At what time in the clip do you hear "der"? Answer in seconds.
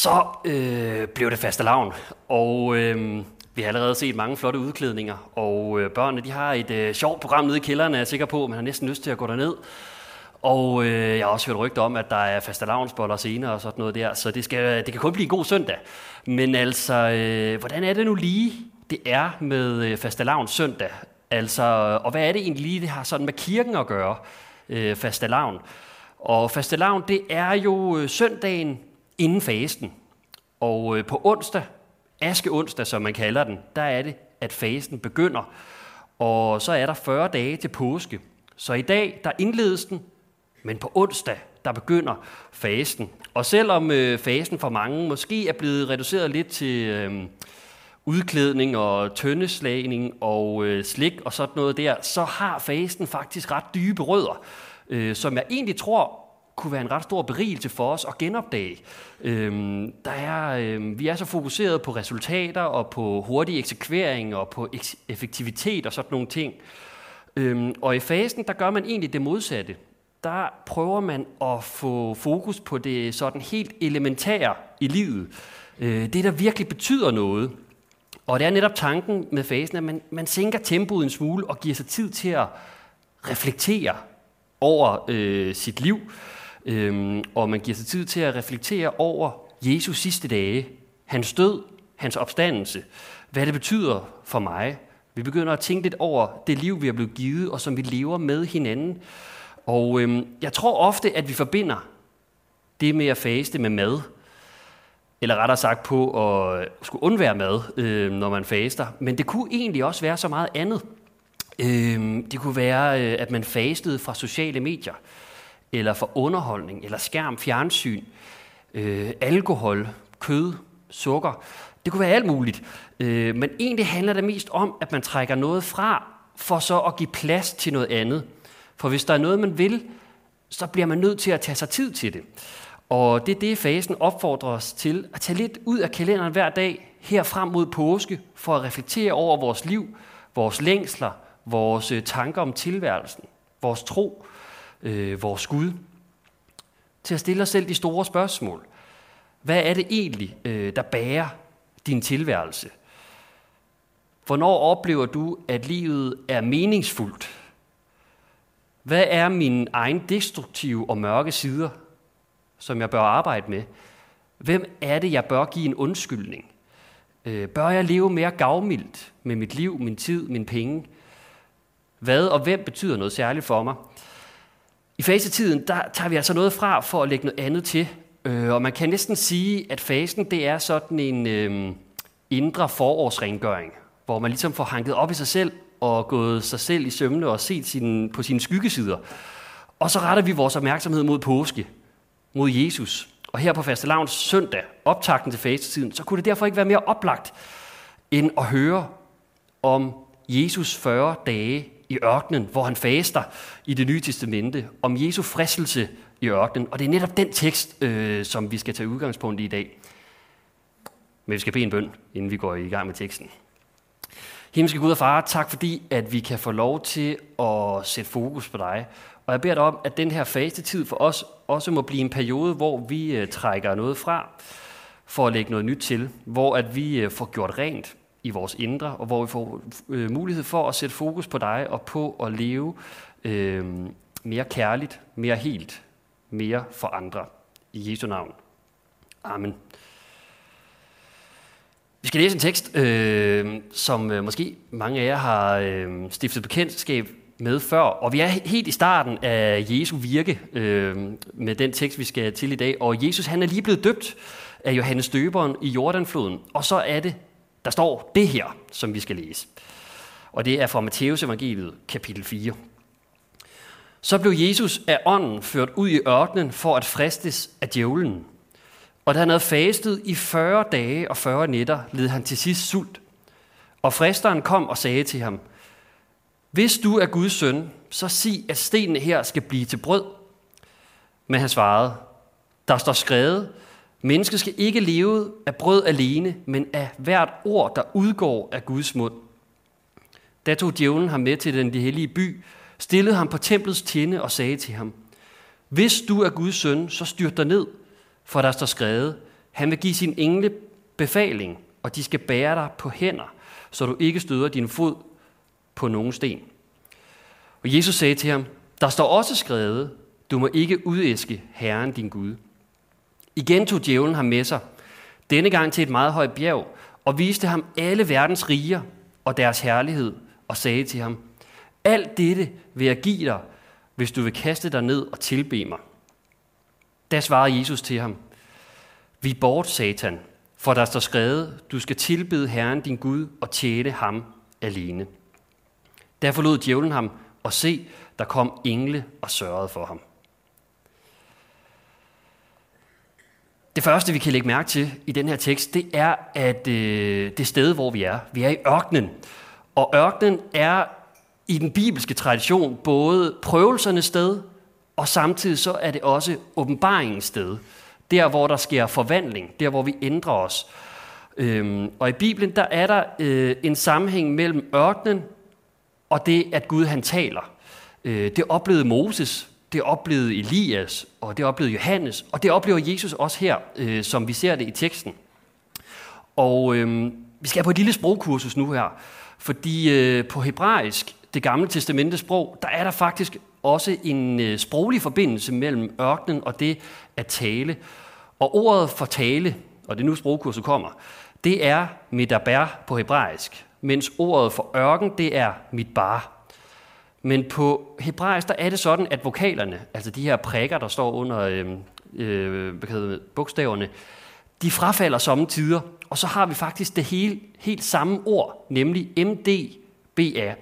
12.10-12.16, 13.94-14.14, 33.76-33.82, 36.86-36.94, 39.24-39.32, 41.64-41.72, 51.76-51.94, 60.04-60.10, 68.46-68.52, 70.24-70.48, 76.24-76.30, 129.04-129.14, 150.76-150.82, 175.66-175.82, 257.64-257.70, 282.68-282.78, 287.76-287.82, 298.42-298.52, 308.80-308.88, 330.74-330.84, 336.22-336.32, 338.18-338.24, 358.10-358.28, 358.46-358.56, 359.60-359.68, 362.56-362.66, 362.86-363.04, 382.62-382.68, 382.84-382.90, 398.48-398.54, 400.78-400.88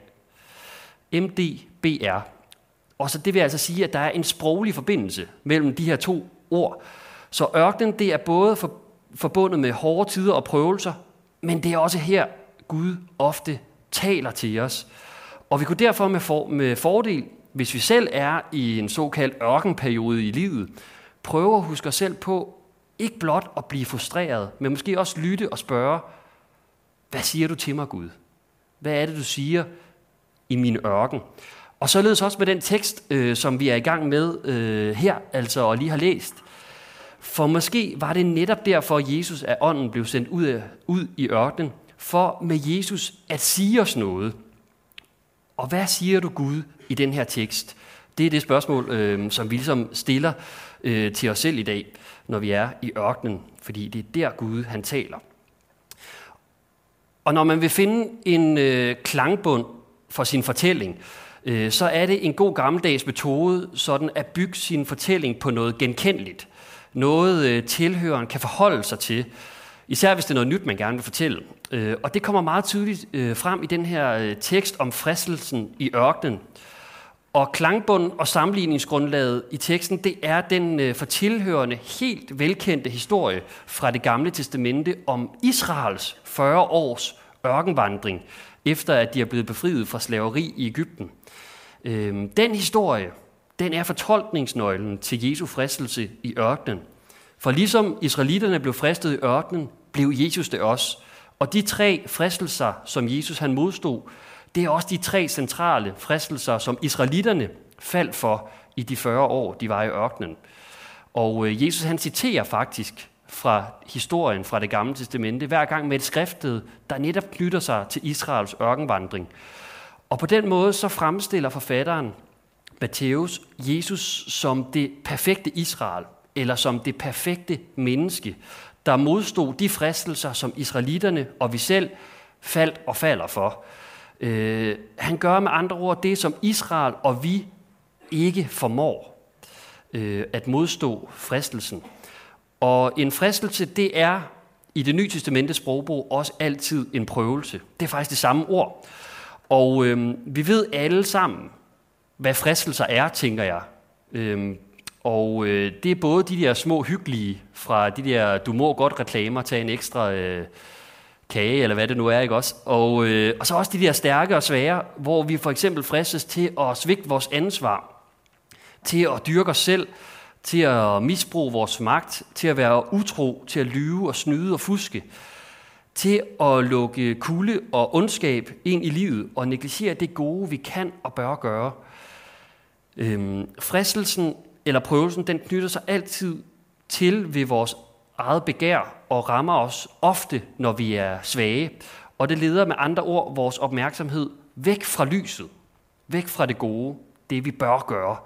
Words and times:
MDBR. 1.13 2.21
Og 2.99 3.11
så 3.11 3.19
det 3.19 3.35
vil 3.35 3.41
altså 3.41 3.59
sige, 3.59 3.85
at 3.85 3.93
der 3.93 3.99
er 3.99 4.11
en 4.11 4.25
sproglig 4.25 4.75
forbindelse 4.75 5.29
mellem 5.45 5.75
de 5.75 5.85
her 5.85 5.97
to 5.97 6.27
ord. 6.51 6.83
Så 7.31 7.47
ørkenen, 7.57 7.93
det 7.99 8.13
er 8.13 8.17
både 8.17 8.57
for, 8.57 8.73
forbundet 9.15 9.61
med 9.61 9.73
hårde 9.73 10.11
tider 10.11 10.33
og 10.33 10.45
prøvelser, 10.45 10.93
men 11.41 11.63
det 11.63 11.73
er 11.73 11.79
også 11.79 11.99
her, 11.99 12.27
Gud 12.69 12.97
ofte 13.19 13.59
taler 13.91 14.31
til 14.31 14.59
os. 14.59 14.87
Og 15.51 15.61
vi 15.61 15.65
kunne 15.65 15.77
derfor 15.77 16.09
med, 16.09 16.21
for, 16.21 16.47
med 16.47 16.77
fordel, 16.77 17.25
hvis 17.53 17.75
vi 17.75 17.79
selv 17.79 18.09
er 18.13 18.41
i 18.53 18.79
en 18.79 18.89
såkaldt 18.89 19.35
ørkenperiode 19.43 20.29
i 20.29 20.31
livet, 20.31 20.69
prøve 21.23 21.57
at 21.57 21.63
huske 21.63 21.89
os 21.89 21.95
selv 21.95 22.15
på, 22.15 22.55
ikke 22.99 23.19
blot 23.19 23.51
at 23.57 23.65
blive 23.65 23.85
frustreret, 23.85 24.51
men 24.59 24.71
måske 24.71 24.99
også 24.99 25.21
lytte 25.21 25.53
og 25.53 25.59
spørge, 25.59 26.01
hvad 27.11 27.21
siger 27.21 27.49
du 27.49 27.55
til 27.55 27.75
mig, 27.75 27.89
Gud? 27.89 28.09
Hvad 28.79 28.93
er 28.93 29.07
det, 29.07 29.17
du 29.17 29.25
siger 29.25 29.65
i 30.49 30.57
min 30.57 30.77
ørken? 30.87 31.21
Og 31.81 31.91
således 31.91 32.23
også 32.23 32.39
med 32.39 32.47
den 32.47 32.61
tekst, 32.61 33.05
øh, 33.11 33.37
som 33.37 33.61
vi 33.61 33.69
er 33.69 33.75
i 33.75 33.81
gang 33.81 34.09
med 34.09 34.45
øh, 34.45 34.97
her, 34.97 35.17
altså 35.33 35.61
og 35.61 35.77
lige 35.77 35.91
har 35.91 35.97
læst. 35.97 36.35
For 37.21 37.47
måske 37.47 37.95
var 37.97 38.13
det 38.13 38.27
netop 38.27 38.67
derfor, 38.67 38.99
at 38.99 39.17
Jesus 39.17 39.43
af 39.43 39.57
ånden 39.61 39.91
blev 39.91 40.05
sendt 40.05 40.29
ud, 40.29 40.45
af, 40.45 40.63
ud 40.87 41.07
i 41.17 41.29
ørkenen, 41.29 41.73
for 41.97 42.39
med 42.43 42.59
Jesus 42.65 43.15
at 43.29 43.41
sige 43.41 43.81
os 43.81 43.97
noget– 43.97 44.33
og 45.59 45.67
hvad 45.67 45.87
siger 45.87 46.21
du 46.21 46.29
Gud 46.29 46.63
i 46.89 46.95
den 46.95 47.13
her 47.13 47.25
tekst? 47.25 47.77
Det 48.19 48.27
er 48.27 48.31
det 48.31 48.43
spørgsmål, 48.43 48.91
øh, 48.91 49.31
som 49.31 49.51
vi 49.51 49.57
ligesom 49.57 49.89
stiller 49.93 50.33
øh, 50.85 51.13
til 51.13 51.29
os 51.29 51.39
selv 51.39 51.59
i 51.59 51.63
dag, 51.63 51.87
når 52.27 52.39
vi 52.39 52.51
er 52.51 52.69
i 52.83 52.93
ørkenen, 52.99 53.41
fordi 53.63 53.89
det 53.89 53.99
er 53.99 54.05
der 54.15 54.37
Gud 54.37 54.65
han 54.65 54.83
taler. 54.83 55.19
Og 57.25 57.35
når 57.35 57.45
man 57.45 57.61
vil 57.61 57.71
finde 57.71 58.09
en 58.25 58.59
øh, 58.59 58.97
klangbund 59.05 59.65
for 60.09 60.25
sin 60.25 60.43
fortælling, 60.43 60.99
øh, 61.45 61.71
så 61.71 61.87
er 61.87 62.07
det 62.07 62.27
en 62.27 62.35
god 62.35 62.55
gammeldags 62.55 63.07
metode 63.07 63.71
sådan 63.75 64.11
at 64.15 64.27
bygge 64.27 64.55
sin 64.55 64.87
fortælling 64.87 65.39
på 65.39 65.51
noget 65.51 65.79
genkendeligt. 65.79 66.49
Noget 66.93 67.47
øh, 67.47 67.65
tilhøreren 67.65 68.27
kan 68.27 68.41
forholde 68.41 68.83
sig 68.83 68.99
til, 68.99 69.25
Især 69.89 70.15
hvis 70.15 70.25
det 70.25 70.31
er 70.31 70.35
noget 70.35 70.49
nyt, 70.49 70.67
man 70.67 70.77
gerne 70.77 70.97
vil 70.97 71.03
fortælle. 71.03 71.43
Øh, 71.71 71.97
og 72.03 72.15
det 72.15 72.23
kommer 72.23 72.41
meget 72.41 72.65
tydeligt 72.65 73.05
øh, 73.13 73.37
frem 73.37 73.63
i 73.63 73.67
den 73.67 73.87
her 73.87 74.13
øh, 74.13 74.37
tekst 74.41 74.77
om 74.79 74.93
fristelsen 74.93 75.71
i 75.79 75.91
ørkenen. 75.95 76.41
Og 77.33 77.53
klangbund 77.53 78.13
og 78.19 78.29
sammenligningsgrundlaget 78.29 79.43
i 79.51 79.57
teksten, 79.57 79.97
det 79.97 80.15
er 80.23 80.41
den 80.41 80.81
øh, 80.81 80.95
for 80.95 81.05
tilhørende 81.05 81.77
helt 81.77 82.39
velkendte 82.39 82.91
historie 82.91 83.43
fra 83.67 83.91
det 83.91 84.03
gamle 84.03 84.31
testamente 84.31 84.97
om 85.07 85.31
Israels 85.43 86.17
40 86.25 86.61
års 86.61 87.15
ørkenvandring, 87.47 88.23
efter 88.65 88.95
at 88.95 89.15
de 89.15 89.21
er 89.21 89.25
blevet 89.25 89.47
befriet 89.47 89.89
fra 89.89 90.01
slaveri 90.01 90.55
i 90.57 90.67
Ægypten. 90.67 91.11
Øh, 91.85 92.15
den 92.37 92.55
historie, 92.55 93.11
den 93.59 93.73
er 93.73 93.83
fortolkningsnøglen 93.83 94.99
til 94.99 95.29
Jesu 95.29 95.47
fristelse 95.47 96.11
i 96.23 96.35
ørkenen. 96.39 96.81
For 97.39 97.51
ligesom 97.51 97.99
israelitterne 98.03 98.61
blev 98.61 98.75
fristet 98.75 99.13
i 99.13 99.25
ørkenen, 99.25 99.69
blev 99.93 100.13
Jesus 100.15 100.49
det 100.49 100.61
også. 100.61 100.99
Og 101.39 101.53
de 101.53 101.63
tre 101.63 102.05
fristelser, 102.07 102.73
som 102.85 103.09
Jesus 103.09 103.39
han 103.39 103.55
modstod, 103.55 104.01
det 104.55 104.65
er 104.65 104.71
også 104.71 104.89
de 104.91 104.97
tre 104.97 105.29
centrale 105.29 105.95
fristelser, 105.97 106.59
som 106.59 106.79
israelitterne 106.83 107.49
faldt 107.79 108.15
for 108.15 108.51
i 108.77 108.83
de 108.83 108.97
40 108.97 109.21
år, 109.21 109.55
de 109.55 109.69
var 109.69 109.83
i 109.83 109.89
ørkenen. 109.89 110.37
Og 111.15 111.47
øh, 111.47 111.65
Jesus 111.67 111.83
han 111.83 111.99
citerer 111.99 112.45
faktisk 112.45 113.11
fra 113.29 113.65
historien 113.87 114.45
fra 114.45 114.59
det 114.59 114.71
gamle 114.71 114.95
testamente, 114.95 115.47
hver 115.47 115.65
gang 115.65 115.89
med 115.89 115.97
et 115.97 116.03
skriftet, 116.03 116.63
der 116.91 116.99
netop 116.99 117.31
knytter 117.31 117.61
sig 117.61 117.87
til 117.91 118.07
Israels 118.07 118.57
ørkenvandring. 118.61 119.29
Og 120.11 120.19
på 120.19 120.27
den 120.27 120.49
måde 120.49 120.73
så 120.73 120.89
fremstiller 120.89 121.49
forfatteren 121.49 122.13
Matthæus 122.81 123.41
Jesus 123.59 124.25
som 124.29 124.65
det 124.65 124.93
perfekte 125.05 125.51
Israel, 125.59 126.05
eller 126.41 126.55
som 126.55 126.81
det 126.81 126.97
perfekte 126.97 127.59
menneske, 127.77 128.37
der 128.87 128.97
modstod 128.97 129.55
de 129.55 129.69
fristelser, 129.69 130.33
som 130.33 130.53
israelitterne 130.57 131.27
og 131.41 131.53
vi 131.53 131.59
selv 131.59 131.91
faldt 132.41 132.81
og 132.87 132.97
falder 132.97 133.27
for. 133.27 133.65
Øh, 134.21 134.79
han 134.99 135.17
gør 135.17 135.41
med 135.41 135.51
andre 135.55 135.77
ord 135.77 136.03
det, 136.03 136.19
som 136.19 136.35
Israel 136.43 136.95
og 137.03 137.25
vi 137.25 137.47
ikke 138.11 138.49
formår 138.51 139.19
øh, 139.93 140.25
at 140.33 140.49
modstå 140.49 141.09
fristelsen. 141.13 141.83
Og 142.61 142.93
en 142.97 143.13
fristelse, 143.13 143.65
det 143.65 143.99
er 143.99 144.21
i 144.75 144.83
det 144.83 144.95
nye 144.95 145.09
testamentets 145.09 145.57
sprogbrug 145.57 146.07
også 146.11 146.33
altid 146.41 146.87
en 146.93 147.07
prøvelse. 147.07 147.61
Det 147.81 147.87
er 147.87 147.91
faktisk 147.91 148.11
det 148.11 148.19
samme 148.19 148.49
ord. 148.49 148.87
Og 149.49 149.87
øh, 149.87 150.15
vi 150.27 150.47
ved 150.47 150.67
alle 150.73 151.05
sammen, 151.05 151.51
hvad 152.17 152.35
fristelser 152.35 152.85
er, 152.85 153.09
tænker 153.09 153.45
jeg. 153.45 153.61
Øh, 154.13 154.57
og 155.09 155.47
øh, 155.47 155.73
det 155.83 155.91
er 155.91 155.95
både 155.95 156.25
de 156.25 156.41
der 156.41 156.55
små 156.55 156.83
hyggelige 156.83 157.43
fra 157.53 157.91
de 157.91 158.03
der, 158.03 158.39
du 158.39 158.53
må 158.53 158.75
godt 158.75 159.01
reklamer, 159.01 159.43
tage 159.43 159.61
en 159.61 159.69
ekstra 159.69 160.13
øh, 160.13 160.47
kage, 161.29 161.63
eller 161.63 161.75
hvad 161.75 161.89
det 161.89 161.97
nu 161.97 162.07
er, 162.07 162.21
ikke 162.21 162.35
også? 162.35 162.55
Og, 162.65 163.07
øh, 163.07 163.35
og 163.41 163.47
så 163.47 163.55
også 163.55 163.71
de 163.73 163.81
der 163.81 163.93
stærke 163.93 164.37
og 164.37 164.43
svære, 164.43 164.83
hvor 164.97 165.23
vi 165.23 165.37
for 165.37 165.51
eksempel 165.51 165.83
fristes 165.83 166.25
til 166.25 166.51
at 166.61 166.77
svigte 166.77 167.09
vores 167.09 167.29
ansvar, 167.33 168.03
til 168.85 169.09
at 169.15 169.27
dyrke 169.27 169.51
os 169.51 169.59
selv, 169.59 169.89
til 170.43 170.61
at 170.61 171.03
misbruge 171.03 171.53
vores 171.53 171.81
magt, 171.81 172.23
til 172.35 172.49
at 172.49 172.57
være 172.57 172.93
utro, 172.93 173.45
til 173.47 173.61
at 173.61 173.67
lyve 173.67 174.09
og 174.09 174.17
snyde 174.17 174.53
og 174.53 174.61
fuske, 174.61 175.05
til 175.95 176.23
at 176.41 176.65
lukke 176.65 177.15
kulde 177.15 177.61
og 177.73 177.95
ondskab 177.95 178.51
ind 178.65 178.85
i 178.85 178.91
livet 178.91 179.31
og 179.37 179.49
negligere 179.49 179.95
det 179.95 180.15
gode, 180.15 180.51
vi 180.51 180.57
kan 180.57 180.93
og 181.03 181.15
bør 181.15 181.35
gøre. 181.35 181.73
Øhm, 182.97 183.49
fristelsen 183.59 184.35
eller 184.69 184.81
prøvelsen, 184.81 185.27
den 185.27 185.39
knytter 185.39 185.69
sig 185.69 185.83
altid 185.87 186.43
til 186.89 187.35
ved 187.35 187.47
vores 187.47 187.77
eget 188.19 188.45
begær 188.45 188.95
og 189.09 189.29
rammer 189.29 189.59
os 189.59 189.89
ofte, 190.03 190.43
når 190.59 190.73
vi 190.73 190.95
er 190.95 191.19
svage. 191.23 191.71
Og 192.19 192.29
det 192.29 192.39
leder 192.39 192.67
med 192.67 192.75
andre 192.79 193.03
ord 193.03 193.35
vores 193.35 193.59
opmærksomhed 193.59 194.31
væk 194.55 194.85
fra 194.85 195.05
lyset, 195.05 195.47
væk 196.09 196.29
fra 196.29 196.47
det 196.47 196.59
gode, 196.59 196.97
det 197.31 197.45
vi 197.45 197.51
bør 197.51 197.85
gøre. 197.87 198.17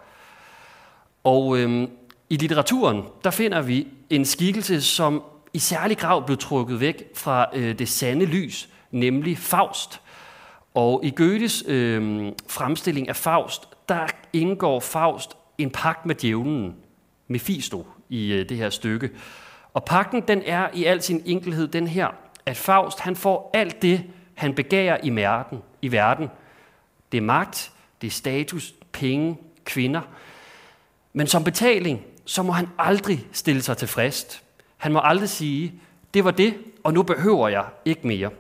Og 1.25 1.59
øhm, 1.59 1.91
i 2.31 2.37
litteraturen, 2.37 3.03
der 3.25 3.31
finder 3.31 3.63
vi 3.63 3.89
en 4.11 4.25
skikkelse, 4.25 4.83
som 4.83 5.23
i 5.53 5.59
særlig 5.59 5.99
grad 5.99 6.23
blev 6.23 6.39
trukket 6.39 6.81
væk 6.81 7.03
fra 7.15 7.47
øh, 7.55 7.79
det 7.79 7.89
sande 7.89 8.25
lys, 8.25 8.69
nemlig 8.91 9.39
Faust. 9.39 10.01
Og 10.75 11.01
i 11.05 11.13
Goethes 11.17 11.65
øh, 11.67 12.33
fremstilling 12.49 13.09
af 13.09 13.17
Faust, 13.17 13.69
der 13.89 14.07
indgår 14.33 14.81
Faust 14.81 15.37
en 15.59 15.71
pagt 15.71 16.07
med 16.07 16.15
djævlen, 16.15 16.75
Mephisto, 17.29 17.87
i 18.09 18.33
øh, 18.33 18.49
det 18.49 18.57
her 18.57 18.71
stykke. 18.71 19.11
Og 19.75 19.85
pakten 19.85 20.21
den 20.29 20.43
er 20.47 20.69
i 20.75 20.85
al 20.85 21.03
sin 21.03 21.23
enkelhed 21.27 21.69
den 21.69 21.87
her, 21.87 22.09
at 22.47 22.57
Faust 22.57 23.01
han 23.01 23.17
får 23.17 23.51
alt 23.55 23.83
det, 23.83 24.05
han 24.35 24.55
begærer 24.55 24.99
i 25.03 25.11
verden. 25.11 25.59
I 25.83 25.93
verden. 25.93 26.29
Det 27.13 27.19
er 27.19 27.23
magt, 27.23 27.73
det 28.01 28.07
er 28.07 28.11
status, 28.11 28.75
penge, 28.93 29.37
kvinder. 29.65 30.01
Men 31.13 31.27
som 31.27 31.45
betaling, 31.45 32.03
så 32.25 32.43
må 32.43 32.53
han 32.53 32.69
aldrig 32.79 33.27
stille 33.33 33.63
sig 33.63 33.77
tilfreds. 33.77 34.43
Han 34.77 34.93
må 34.93 35.01
aldrig 35.05 35.29
sige, 35.29 35.75
det 36.15 36.25
var 36.25 36.31
det, 36.31 36.55
og 36.85 36.95
nu 36.95 37.03
behøver 37.03 37.49
jeg 37.49 37.65
ikke 37.85 38.07
mere. 38.07 38.31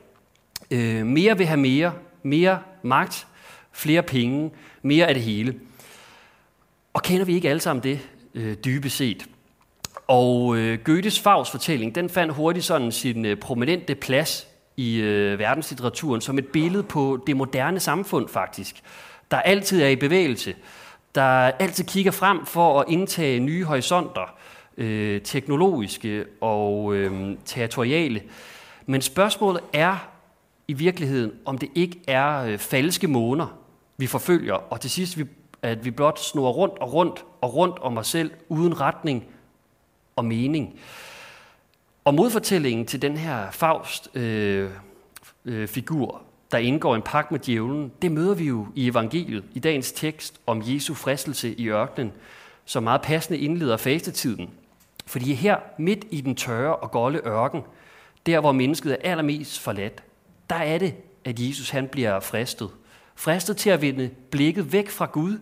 Øh, 0.71 1.07
mere 1.07 1.38
vil 1.38 1.47
have 1.47 1.61
mere, 1.61 1.92
mere 2.23 2.59
magt, 2.83 3.26
flere 3.73 4.02
penge, 4.02 4.50
mere 4.83 5.07
af 5.07 5.14
det 5.14 5.23
hele. 5.23 5.54
Og 6.92 7.02
kender 7.02 7.25
vi 7.25 7.34
ikke 7.34 7.50
alle 7.50 7.61
sammen 7.61 7.82
det 7.82 8.00
øh, 8.34 8.54
dybest 8.54 8.96
set? 8.96 9.26
Og 10.08 10.56
øh, 10.56 10.78
Goethes 10.84 11.20
Faust 11.20 11.50
fortælling, 11.50 11.94
den 11.94 12.08
fandt 12.08 12.34
hurtigt 12.34 12.64
sådan 12.64 12.92
sin 12.92 13.25
øh, 13.25 13.37
prominente 13.37 13.94
plads 13.94 14.46
i 14.76 15.00
øh, 15.00 15.38
verdenslitteraturen 15.38 16.20
som 16.20 16.38
et 16.38 16.46
billede 16.46 16.82
på 16.82 17.25
det 17.26 17.37
moderne 17.37 17.80
samfund 17.80 18.28
faktisk, 18.28 18.82
der 19.30 19.37
altid 19.37 19.82
er 19.82 19.88
i 19.88 19.96
bevægelse, 19.96 20.54
der 21.14 21.22
altid 21.58 21.84
kigger 21.84 22.12
frem 22.12 22.46
for 22.46 22.80
at 22.80 22.84
indtage 22.88 23.40
nye 23.40 23.64
horisonter, 23.64 24.34
øh, 24.76 25.20
teknologiske 25.20 26.25
og 26.40 26.94
øh, 26.94 27.37
territoriale. 27.44 28.22
Men 28.87 29.02
spørgsmålet 29.02 29.62
er 29.72 30.08
i 30.68 30.72
virkeligheden, 30.72 31.32
om 31.44 31.58
det 31.58 31.68
ikke 31.75 32.00
er 32.08 32.44
øh, 32.44 32.58
falske 32.58 33.06
måner, 33.06 33.58
vi 33.96 34.06
forfølger, 34.06 34.54
og 34.54 34.80
til 34.80 34.90
sidst, 34.90 35.18
vi, 35.18 35.25
at 35.62 35.85
vi 35.85 35.90
blot 35.90 36.19
snor 36.19 36.50
rundt 36.50 36.78
og 36.78 36.92
rundt 36.92 37.25
og 37.40 37.54
rundt 37.54 37.78
om 37.78 37.99
os 37.99 38.07
selv, 38.07 38.31
uden 38.49 38.81
retning 38.81 39.26
og 40.16 40.25
mening. 40.25 40.81
Og 42.04 42.14
modfortællingen 42.14 42.87
til 42.87 43.02
den 43.02 43.16
her 43.16 43.50
Faust 43.50 44.16
øh, 44.16 44.71
øh, 45.45 45.69
figur, 45.69 46.23
der 46.52 46.59
indgår 46.59 46.97
en 46.97 47.02
pagt 47.02 47.31
med 47.31 47.40
djævlen, 47.40 47.92
det 48.02 48.12
møder 48.12 48.35
vi 48.35 48.45
jo 48.45 48.66
i 48.75 48.88
evangeliet, 48.88 49.45
i 49.54 49.59
dagens 49.59 49.92
tekst 49.92 50.40
om 50.47 50.62
Jesu 50.66 50.95
fristelse 50.95 51.54
i 51.54 51.69
ørkenen, 51.69 52.12
som 52.64 52.83
meget 52.83 53.02
passende 53.02 53.38
indleder 53.38 53.76
fastetiden. 53.76 54.50
Fordi 55.07 55.35
her, 55.35 55.57
midt 55.78 56.04
i 56.11 56.21
den 56.21 56.37
tørre 56.37 56.76
og 56.76 56.90
golde 56.90 57.21
ørken, 57.26 57.62
der 58.26 58.40
hvor 58.40 58.52
mennesket 58.52 58.92
er 58.92 59.11
allermest 59.11 59.61
forladt, 59.61 60.02
der 60.50 60.57
er 60.57 60.78
det, 60.78 60.95
at 61.25 61.40
Jesus 61.40 61.71
han 61.71 61.88
bliver 61.88 62.21
fristet. 62.21 62.71
Fristet 63.14 63.57
til 63.57 63.71
at 63.71 63.81
vende 63.81 64.11
blikket 64.31 64.73
væk 64.73 64.90
fra 64.90 65.07
Gud, 65.07 65.38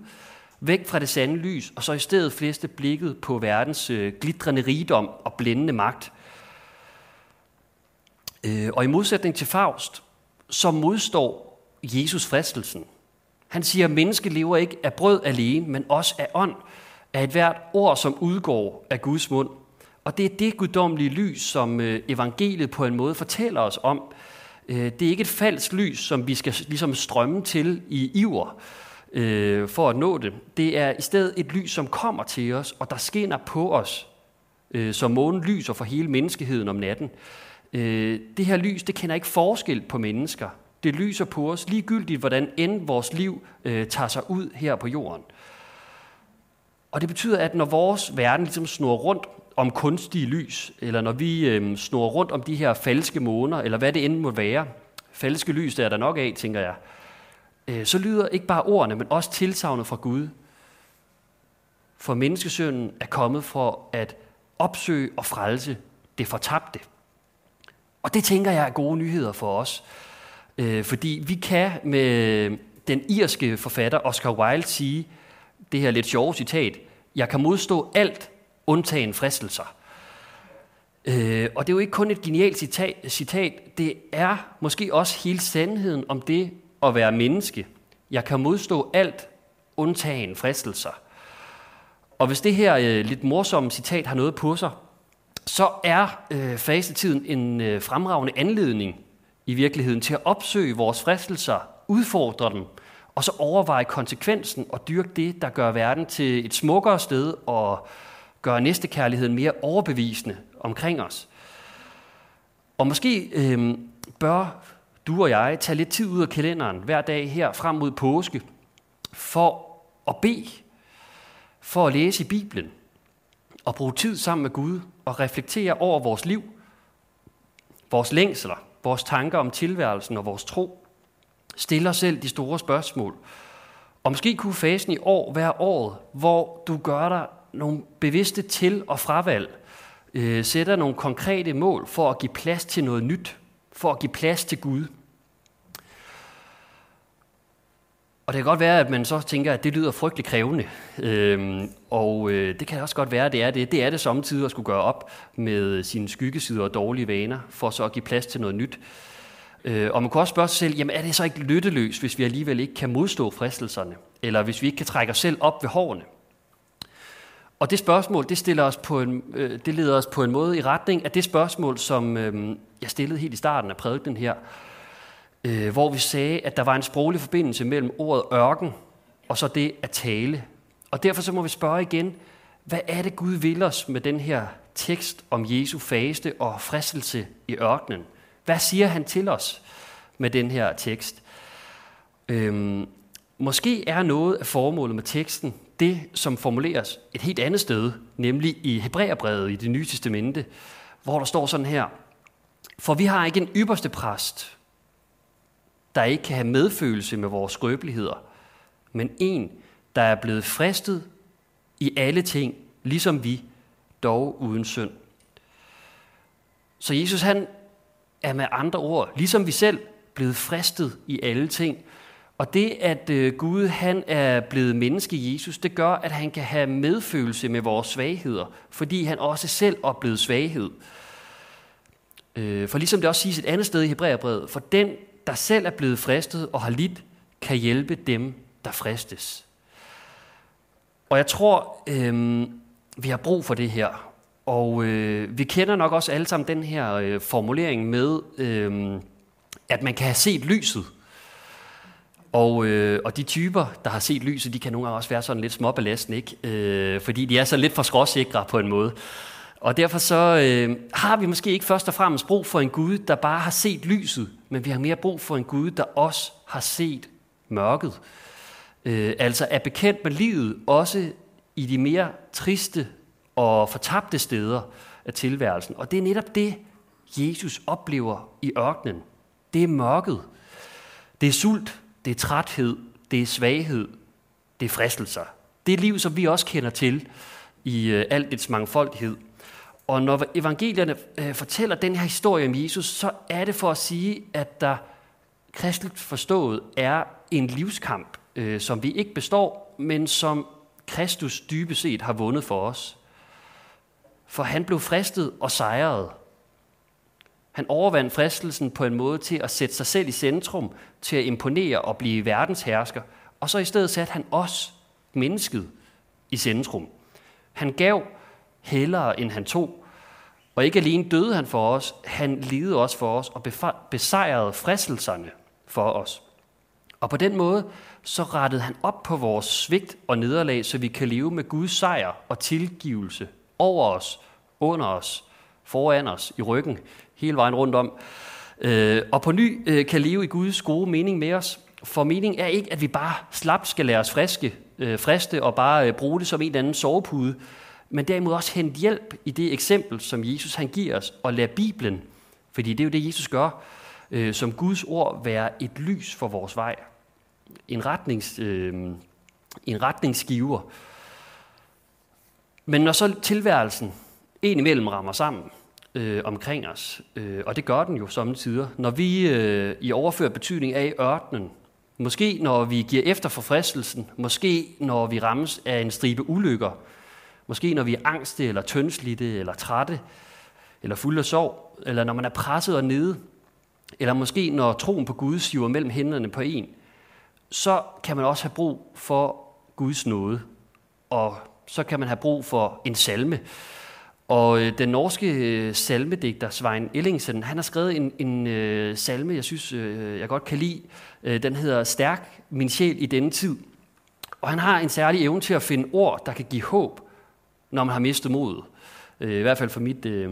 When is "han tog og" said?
319.30-320.64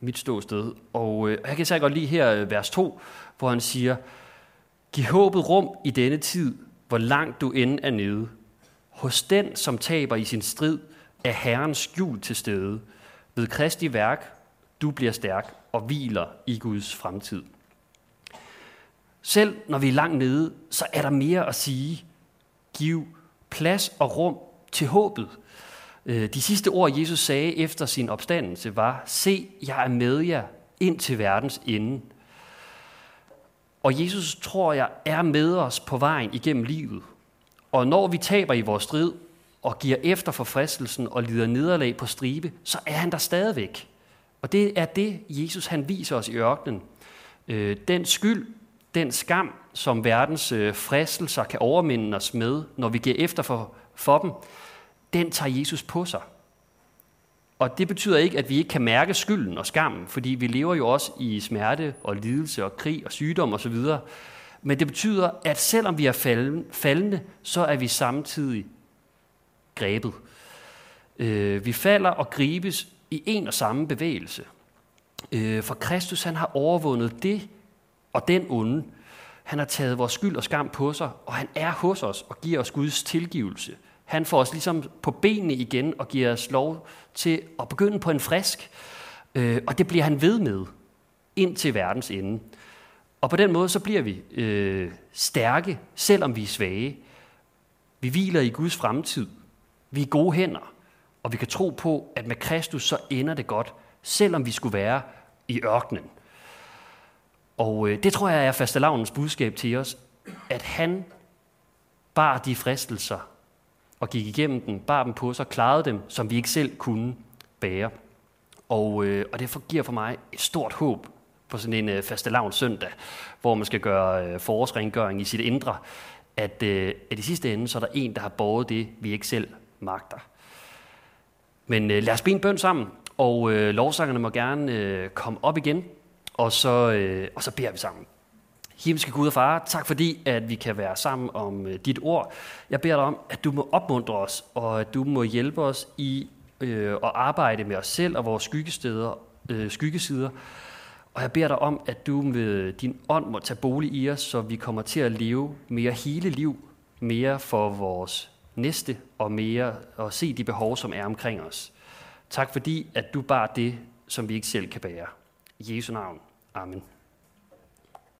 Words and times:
mit 0.00 0.18
ståsted. 0.18 0.72
Og 0.92 1.28
øh, 1.28 1.38
jeg 1.48 1.56
kan 1.56 1.66
særlig 1.66 1.80
godt 1.80 1.94
lide 1.94 2.06
her 2.06 2.32
øh, 2.32 2.50
vers 2.50 2.70
2, 2.70 3.00
hvor 3.38 3.48
han 3.48 3.60
siger, 3.60 3.96
Giv 4.92 5.04
håbet 5.04 5.48
rum 5.48 5.68
i 5.84 5.90
denne 5.90 6.16
tid, 6.16 6.54
hvor 6.88 6.98
langt 6.98 7.40
du 7.40 7.50
end 7.50 7.78
er 7.82 7.90
nede. 7.90 8.28
Hos 8.90 9.22
den, 9.22 9.56
som 9.56 9.78
taber 9.78 10.16
i 10.16 10.24
sin 10.24 10.42
strid, 10.42 10.78
er 11.24 11.32
Herrens 11.32 11.78
skjul 11.78 12.20
til 12.20 12.36
stede– 12.36 12.80
ved 13.34 13.46
Kristi 13.46 13.92
værk, 13.92 14.32
du 14.82 14.90
bliver 14.90 15.12
stærk 15.12 15.54
og 15.72 15.80
hviler 15.80 16.26
i 16.46 16.58
Guds 16.58 16.94
fremtid. 16.94 17.42
Selv 19.22 19.56
når 19.68 19.78
vi 19.78 19.88
er 19.88 19.92
langt 19.92 20.18
nede, 20.18 20.52
så 20.70 20.86
er 20.92 21.02
der 21.02 21.10
mere 21.10 21.48
at 21.48 21.54
sige. 21.54 22.04
Giv 22.72 23.06
plads 23.50 23.92
og 23.98 24.16
rum 24.16 24.36
til 24.72 24.86
håbet. 24.86 25.28
Øh, 26.06 26.28
de 26.28 26.42
sidste 26.42 26.68
ord, 26.68 26.98
Jesus 26.98 27.18
sagde 27.18 27.56
efter 27.56 27.86
sin 27.86 28.08
opstandelse, 28.08 28.76
var, 28.76 29.02
se, 29.06 29.48
jeg 29.66 29.84
er 29.84 29.88
med 29.88 30.18
jer 30.18 30.42
ind 30.80 30.98
til 30.98 31.18
verdens 31.18 31.60
ende. 31.66 32.00
Og 33.82 34.00
Jesus, 34.00 34.34
tror 34.34 34.72
jeg, 34.72 34.88
er 35.04 35.22
med 35.22 35.56
os 35.56 35.80
på 35.80 35.96
vejen 35.96 36.34
igennem 36.34 36.64
livet. 36.64 37.02
Og 37.72 37.86
når 37.86 38.06
vi 38.06 38.18
taber 38.18 38.54
i 38.54 38.60
vores 38.60 38.82
strid, 38.82 39.12
og 39.64 39.78
giver 39.78 39.96
efter 40.02 40.32
for 40.32 40.44
fristelsen 40.44 41.08
og 41.10 41.22
lider 41.22 41.46
nederlag 41.46 41.96
på 41.96 42.06
stribe, 42.06 42.52
så 42.64 42.78
er 42.86 42.92
han 42.92 43.12
der 43.12 43.18
stadigvæk. 43.18 43.88
Og 44.42 44.52
det 44.52 44.78
er 44.78 44.84
det, 44.84 45.20
Jesus 45.28 45.66
han 45.66 45.88
viser 45.88 46.16
os 46.16 46.28
i 46.28 46.36
ørkenen. 46.36 46.82
Øh, 47.48 47.76
den 47.88 48.04
skyld, 48.04 48.46
den 48.94 49.12
skam, 49.12 49.52
som 49.72 50.04
verdens 50.04 50.52
øh, 50.52 50.74
fristelser 50.74 51.44
kan 51.44 51.58
overminde 51.60 52.16
os 52.16 52.34
med, 52.34 52.62
når 52.76 52.88
vi 52.88 52.98
giver 52.98 53.16
efter 53.18 53.42
for, 53.42 53.74
for 53.94 54.18
dem, 54.18 54.32
den 55.12 55.30
tager 55.30 55.58
Jesus 55.58 55.82
på 55.82 56.04
sig. 56.04 56.20
Og 57.58 57.78
det 57.78 57.88
betyder 57.88 58.18
ikke, 58.18 58.38
at 58.38 58.48
vi 58.48 58.56
ikke 58.56 58.68
kan 58.68 58.82
mærke 58.82 59.14
skylden 59.14 59.58
og 59.58 59.66
skammen, 59.66 60.06
fordi 60.06 60.28
vi 60.28 60.46
lever 60.46 60.74
jo 60.74 60.88
også 60.88 61.12
i 61.20 61.40
smerte 61.40 61.94
og 62.02 62.16
lidelse 62.16 62.64
og 62.64 62.76
krig 62.76 63.02
og 63.04 63.12
sygdom 63.12 63.52
osv. 63.52 63.76
Men 64.62 64.78
det 64.78 64.86
betyder, 64.86 65.30
at 65.44 65.60
selvom 65.60 65.98
vi 65.98 66.06
er 66.06 66.12
faldende, 66.72 67.20
så 67.42 67.64
er 67.64 67.76
vi 67.76 67.88
samtidig 67.88 68.66
grebet. 69.74 70.12
Øh, 71.18 71.66
vi 71.66 71.72
falder 71.72 72.10
og 72.10 72.30
gribes 72.30 72.88
i 73.10 73.22
en 73.26 73.46
og 73.46 73.54
samme 73.54 73.88
bevægelse. 73.88 74.44
Øh, 75.32 75.62
for 75.62 75.74
Kristus 75.74 76.22
han 76.22 76.36
har 76.36 76.50
overvundet 76.54 77.22
det 77.22 77.48
og 78.12 78.28
den 78.28 78.46
onde. 78.48 78.84
Han 79.42 79.58
har 79.58 79.66
taget 79.66 79.98
vores 79.98 80.12
skyld 80.12 80.36
og 80.36 80.44
skam 80.44 80.68
på 80.68 80.92
sig, 80.92 81.10
og 81.26 81.34
han 81.34 81.48
er 81.54 81.72
hos 81.72 82.02
os 82.02 82.24
og 82.28 82.40
giver 82.40 82.60
os 82.60 82.70
Guds 82.70 83.02
tilgivelse. 83.02 83.76
Han 84.04 84.24
får 84.24 84.40
os 84.40 84.52
ligesom 84.52 84.90
på 85.02 85.10
benene 85.10 85.54
igen 85.54 85.94
og 85.98 86.08
giver 86.08 86.32
os 86.32 86.50
lov 86.50 86.86
til 87.14 87.42
at 87.60 87.68
begynde 87.68 88.00
på 88.00 88.10
en 88.10 88.20
frisk. 88.20 88.70
Øh, 89.34 89.62
og 89.66 89.78
det 89.78 89.86
bliver 89.86 90.04
han 90.04 90.22
ved 90.22 90.38
med 90.38 90.64
ind 91.36 91.56
til 91.56 91.74
verdens 91.74 92.10
ende. 92.10 92.40
Og 93.20 93.30
på 93.30 93.36
den 93.36 93.52
måde 93.52 93.68
så 93.68 93.80
bliver 93.80 94.02
vi 94.02 94.22
øh, 94.30 94.92
stærke, 95.12 95.78
selvom 95.94 96.36
vi 96.36 96.42
er 96.42 96.46
svage. 96.46 96.98
Vi 98.00 98.08
hviler 98.08 98.40
i 98.40 98.48
Guds 98.48 98.76
fremtid. 98.76 99.26
Vi 99.94 100.02
er 100.02 100.06
gode 100.06 100.32
hænder, 100.32 100.72
og 101.22 101.32
vi 101.32 101.36
kan 101.36 101.48
tro 101.48 101.70
på, 101.70 102.12
at 102.16 102.26
med 102.26 102.36
Kristus 102.36 102.88
så 102.88 102.98
ender 103.10 103.34
det 103.34 103.46
godt, 103.46 103.74
selvom 104.02 104.46
vi 104.46 104.50
skulle 104.50 104.78
være 104.78 105.02
i 105.48 105.60
ørkenen. 105.64 106.04
Og 107.56 107.88
øh, 107.88 108.02
det 108.02 108.12
tror 108.12 108.28
jeg 108.28 108.46
er 108.46 108.52
fastelavnens 108.52 109.10
budskab 109.10 109.56
til 109.56 109.76
os, 109.76 109.96
at 110.50 110.62
han 110.62 111.04
bar 112.14 112.38
de 112.38 112.56
fristelser 112.56 113.28
og 114.00 114.10
gik 114.10 114.26
igennem 114.26 114.60
den, 114.60 114.80
bar 114.80 115.04
dem 115.04 115.14
på 115.14 115.32
sig, 115.32 115.48
klarede 115.48 115.84
dem, 115.84 116.00
som 116.08 116.30
vi 116.30 116.36
ikke 116.36 116.50
selv 116.50 116.76
kunne 116.76 117.14
bære. 117.60 117.90
Og, 118.68 119.04
øh, 119.04 119.24
og 119.32 119.38
det 119.38 119.58
giver 119.68 119.82
for 119.82 119.92
mig 119.92 120.16
et 120.32 120.40
stort 120.40 120.72
håb 120.72 121.06
på 121.48 121.58
sådan 121.58 121.74
en 121.74 121.88
øh, 121.88 122.02
fastelavns 122.02 122.56
søndag, 122.56 122.90
hvor 123.40 123.54
man 123.54 123.64
skal 123.64 123.80
gøre 123.80 124.26
øh, 124.26 124.40
forårsrengøring 124.40 125.20
i 125.20 125.24
sit 125.24 125.40
indre, 125.40 125.76
at, 126.36 126.62
øh, 126.62 126.94
at 127.10 127.18
i 127.18 127.22
sidste 127.22 127.52
ende, 127.52 127.68
så 127.68 127.78
er 127.78 127.80
der 127.80 127.88
en, 127.94 128.14
der 128.14 128.20
har 128.20 128.28
båret 128.28 128.68
det, 128.68 128.88
vi 129.00 129.12
ikke 129.12 129.26
selv 129.26 129.48
magter. 129.84 130.18
Men 131.66 131.90
øh, 131.90 132.02
lad 132.02 132.14
os 132.14 132.22
bede 132.22 132.34
en 132.34 132.40
bøn 132.40 132.58
sammen, 132.58 132.86
og 133.18 133.52
øh, 133.52 133.74
lovsangerne 133.74 134.18
må 134.18 134.30
gerne 134.30 134.72
øh, 134.72 135.08
komme 135.08 135.38
op 135.42 135.58
igen, 135.58 135.84
og 136.34 136.52
så, 136.52 136.92
øh, 136.92 137.28
og 137.36 137.42
så 137.42 137.50
beder 137.50 137.72
vi 137.72 137.78
sammen. 137.78 138.06
Himmelske 138.84 139.10
Gud 139.10 139.26
og 139.26 139.32
Far, 139.32 139.62
tak 139.66 139.86
fordi, 139.86 140.22
at 140.26 140.48
vi 140.48 140.54
kan 140.54 140.76
være 140.76 140.96
sammen 140.96 141.30
om 141.34 141.66
øh, 141.66 141.74
dit 141.74 141.98
ord. 142.02 142.32
Jeg 142.70 142.80
beder 142.80 142.96
dig 142.96 143.04
om, 143.04 143.18
at 143.30 143.44
du 143.44 143.52
må 143.52 143.68
opmuntre 143.72 144.14
os, 144.14 144.44
og 144.54 144.80
at 144.80 144.94
du 144.94 145.04
må 145.04 145.22
hjælpe 145.22 145.62
os 145.62 145.88
i 145.96 146.28
øh, 146.60 146.92
at 146.92 147.10
arbejde 147.14 147.64
med 147.64 147.76
os 147.76 147.86
selv 147.86 148.16
og 148.16 148.24
vores 148.24 148.42
skyggesteder, 148.42 149.18
øh, 149.50 149.70
skyggesider. 149.70 150.30
Og 151.14 151.22
jeg 151.22 151.32
beder 151.32 151.48
dig 151.48 151.58
om, 151.58 151.80
at 151.86 152.06
du 152.06 152.22
med 152.22 152.72
din 152.72 153.00
ånd 153.08 153.26
må 153.26 153.38
tage 153.38 153.56
bolig 153.56 153.94
i 153.94 154.10
os, 154.10 154.20
så 154.20 154.40
vi 154.40 154.56
kommer 154.56 154.82
til 154.82 155.00
at 155.00 155.12
leve 155.12 155.54
mere 155.68 155.92
hele 155.92 156.30
liv, 156.30 156.56
mere 157.00 157.38
for 157.38 157.68
vores 157.68 158.30
næste 158.56 158.96
og 159.18 159.32
mere 159.32 159.76
at 159.98 160.12
se 160.12 160.32
de 160.32 160.44
behov, 160.44 160.76
som 160.76 160.92
er 160.92 161.04
omkring 161.04 161.42
os. 161.42 161.72
Tak 162.30 162.52
fordi, 162.52 162.90
at 162.94 163.14
du 163.14 163.22
bar 163.22 163.46
det, 163.46 163.78
som 164.08 164.28
vi 164.28 164.34
ikke 164.34 164.46
selv 164.46 164.70
kan 164.70 164.80
bære. 164.80 165.06
I 165.58 165.76
Jesu 165.76 165.92
navn. 165.92 166.20
Amen. 166.54 166.82